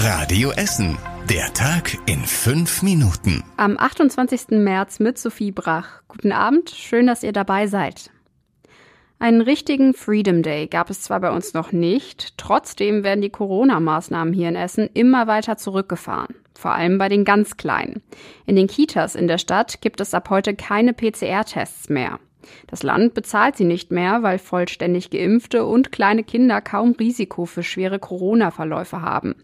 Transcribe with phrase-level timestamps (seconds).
[0.00, 0.96] Radio Essen.
[1.28, 3.42] Der Tag in fünf Minuten.
[3.56, 4.50] Am 28.
[4.50, 6.02] März mit Sophie Brach.
[6.06, 8.12] Guten Abend, schön, dass ihr dabei seid.
[9.18, 14.32] Einen richtigen Freedom Day gab es zwar bei uns noch nicht, trotzdem werden die Corona-Maßnahmen
[14.32, 16.36] hier in Essen immer weiter zurückgefahren.
[16.56, 18.00] Vor allem bei den ganz Kleinen.
[18.46, 22.20] In den Kitas in der Stadt gibt es ab heute keine PCR-Tests mehr.
[22.66, 27.62] Das Land bezahlt sie nicht mehr, weil vollständig geimpfte und kleine Kinder kaum Risiko für
[27.62, 29.34] schwere Corona-Verläufe haben.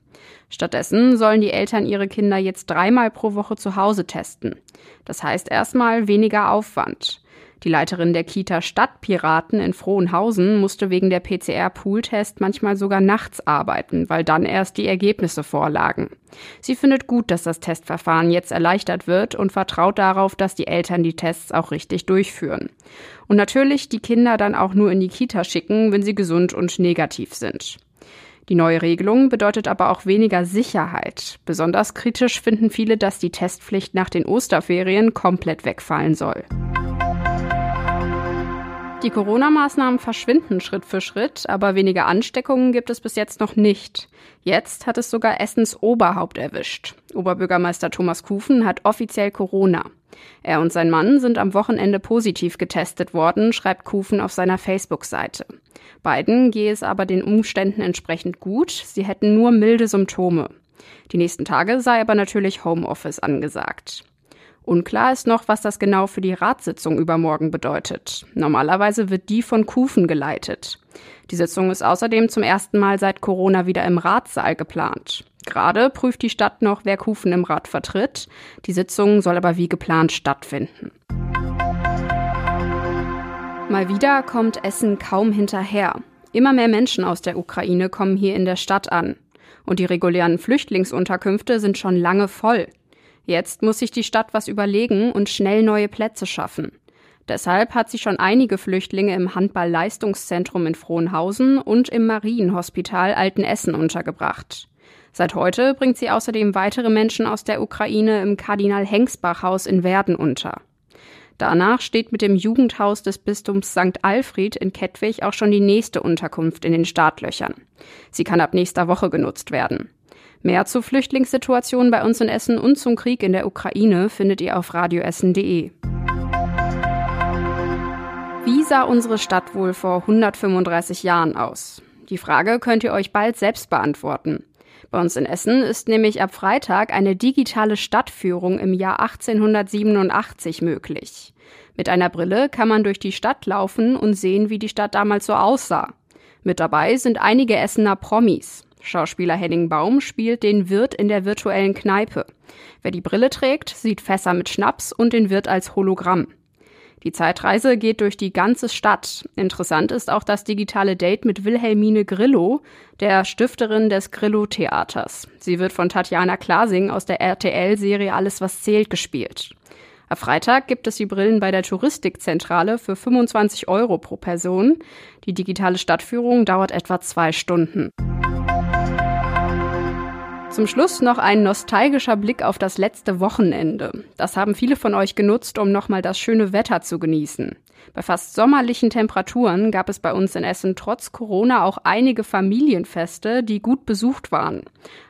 [0.48, 4.57] Stattdessen sollen die Eltern ihre Kinder jetzt dreimal pro Woche zu Hause testen.
[5.04, 7.23] Das heißt erstmal weniger Aufwand.
[7.64, 14.11] Die Leiterin der Kita Stadtpiraten in Frohnhausen musste wegen der PCR-Pooltest manchmal sogar nachts arbeiten,
[14.11, 16.11] weil dann erst die Ergebnisse vorlagen.
[16.61, 21.03] Sie findet gut, dass das Testverfahren jetzt erleichtert wird und vertraut darauf, dass die Eltern
[21.03, 22.68] die Tests auch richtig durchführen.
[23.29, 26.79] Und natürlich die Kinder dann auch nur in die Kita schicken, wenn sie gesund und
[26.79, 27.79] negativ sind.
[28.51, 31.39] Die neue Regelung bedeutet aber auch weniger Sicherheit.
[31.46, 36.45] Besonders kritisch finden viele, dass die Testpflicht nach den Osterferien komplett wegfallen soll.
[39.05, 44.08] Die Corona-Maßnahmen verschwinden Schritt für Schritt, aber weniger Ansteckungen gibt es bis jetzt noch nicht.
[44.44, 46.94] Jetzt hat es sogar Essens Oberhaupt erwischt.
[47.12, 49.84] Oberbürgermeister Thomas Kufen hat offiziell Corona.
[50.42, 55.44] Er und sein Mann sind am Wochenende positiv getestet worden, schreibt Kufen auf seiner Facebook-Seite.
[56.02, 60.48] Beiden gehe es aber den Umständen entsprechend gut, sie hätten nur milde Symptome.
[61.12, 64.05] Die nächsten Tage sei aber natürlich Homeoffice angesagt.
[64.65, 68.25] Unklar ist noch, was das genau für die Ratssitzung übermorgen bedeutet.
[68.34, 70.79] Normalerweise wird die von Kufen geleitet.
[71.31, 75.25] Die Sitzung ist außerdem zum ersten Mal seit Corona wieder im Ratssaal geplant.
[75.45, 78.29] Gerade prüft die Stadt noch, wer Kufen im Rat vertritt.
[78.65, 80.93] Die Sitzung soll aber wie geplant stattfinden.
[83.69, 86.01] Mal wieder kommt Essen kaum hinterher.
[86.33, 89.17] Immer mehr Menschen aus der Ukraine kommen hier in der Stadt an.
[89.67, 92.69] Und die regulären Flüchtlingsunterkünfte sind schon lange voll.
[93.27, 96.72] Jetzt muss sich die Stadt was überlegen und schnell neue Plätze schaffen.
[97.27, 104.69] Deshalb hat sie schon einige Flüchtlinge im Handball-Leistungszentrum in Frohnhausen und im Marienhospital Altenessen untergebracht.
[105.12, 110.60] Seit heute bringt sie außerdem weitere Menschen aus der Ukraine im Kardinal-Hengsbach-Haus in Werden unter.
[111.38, 114.03] Danach steht mit dem Jugendhaus des Bistums St.
[114.03, 117.54] Alfred in Kettwig auch schon die nächste Unterkunft in den Startlöchern.
[118.10, 119.88] Sie kann ab nächster Woche genutzt werden.
[120.44, 124.59] Mehr zur Flüchtlingssituation bei uns in Essen und zum Krieg in der Ukraine findet ihr
[124.59, 125.71] auf radioessen.de.
[128.44, 131.81] Wie sah unsere Stadt wohl vor 135 Jahren aus?
[132.10, 134.44] Die Frage könnt ihr euch bald selbst beantworten.
[134.91, 141.32] Bei uns in Essen ist nämlich ab Freitag eine digitale Stadtführung im Jahr 1887 möglich.
[141.75, 145.25] Mit einer Brille kann man durch die Stadt laufen und sehen, wie die Stadt damals
[145.25, 145.94] so aussah.
[146.43, 148.65] Mit dabei sind einige Essener Promis.
[148.84, 152.27] Schauspieler Henning Baum spielt den Wirt in der virtuellen Kneipe.
[152.83, 156.28] Wer die Brille trägt, sieht Fässer mit Schnaps und den Wirt als Hologramm.
[157.03, 159.28] Die Zeitreise geht durch die ganze Stadt.
[159.37, 162.62] Interessant ist auch das digitale Date mit Wilhelmine Grillo,
[163.00, 165.28] der Stifterin des Grillo-Theaters.
[165.39, 169.50] Sie wird von Tatjana Klasing aus der RTL-Serie Alles, was zählt gespielt.
[170.09, 174.78] Am Freitag gibt es die Brillen bei der Touristikzentrale für 25 Euro pro Person.
[175.25, 177.91] Die digitale Stadtführung dauert etwa zwei Stunden.
[180.54, 184.04] Zum Schluss noch ein nostalgischer Blick auf das letzte Wochenende.
[184.16, 187.56] Das haben viele von euch genutzt, um nochmal das schöne Wetter zu genießen.
[187.92, 193.43] Bei fast sommerlichen Temperaturen gab es bei uns in Essen trotz Corona auch einige Familienfeste,
[193.43, 194.62] die gut besucht waren.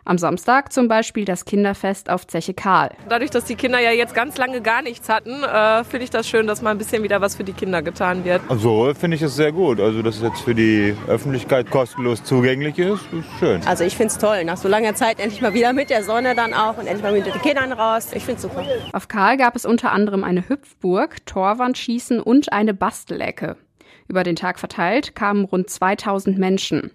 [0.06, 2.91] Am Samstag zum Beispiel das Kinderfest auf Zeche Karl.
[3.09, 6.28] Dadurch, dass die Kinder ja jetzt ganz lange gar nichts hatten, äh, finde ich das
[6.28, 8.42] schön, dass mal ein bisschen wieder was für die Kinder getan wird.
[8.48, 9.81] Also finde ich es sehr gut.
[9.81, 13.62] Also dass es jetzt für die Öffentlichkeit kostenlos zugänglich ist, ist schön.
[13.66, 14.44] Also ich finde es toll.
[14.44, 17.12] Nach so langer Zeit endlich mal wieder mit der Sonne dann auch und endlich mal
[17.12, 18.09] mit den Kindern raus.
[18.12, 18.62] Ich finde es super.
[18.92, 23.56] Auf Karl gab es unter anderem eine Hüpfburg, Torwandschießen und eine Bastelecke.
[24.06, 26.91] Über den Tag verteilt kamen rund 2000 Menschen.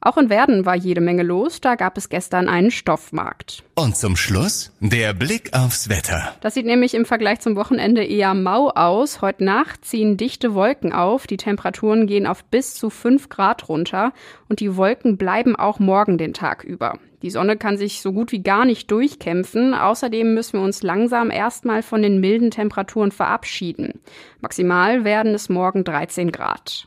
[0.00, 3.64] Auch in Werden war jede Menge los, da gab es gestern einen Stoffmarkt.
[3.74, 6.34] Und zum Schluss der Blick aufs Wetter.
[6.40, 9.20] Das sieht nämlich im Vergleich zum Wochenende eher mau aus.
[9.22, 14.12] Heute Nacht ziehen dichte Wolken auf, die Temperaturen gehen auf bis zu 5 Grad runter
[14.48, 16.98] und die Wolken bleiben auch morgen den Tag über.
[17.22, 19.74] Die Sonne kann sich so gut wie gar nicht durchkämpfen.
[19.74, 24.00] Außerdem müssen wir uns langsam erstmal von den milden Temperaturen verabschieden.
[24.40, 26.86] Maximal werden es morgen 13 Grad.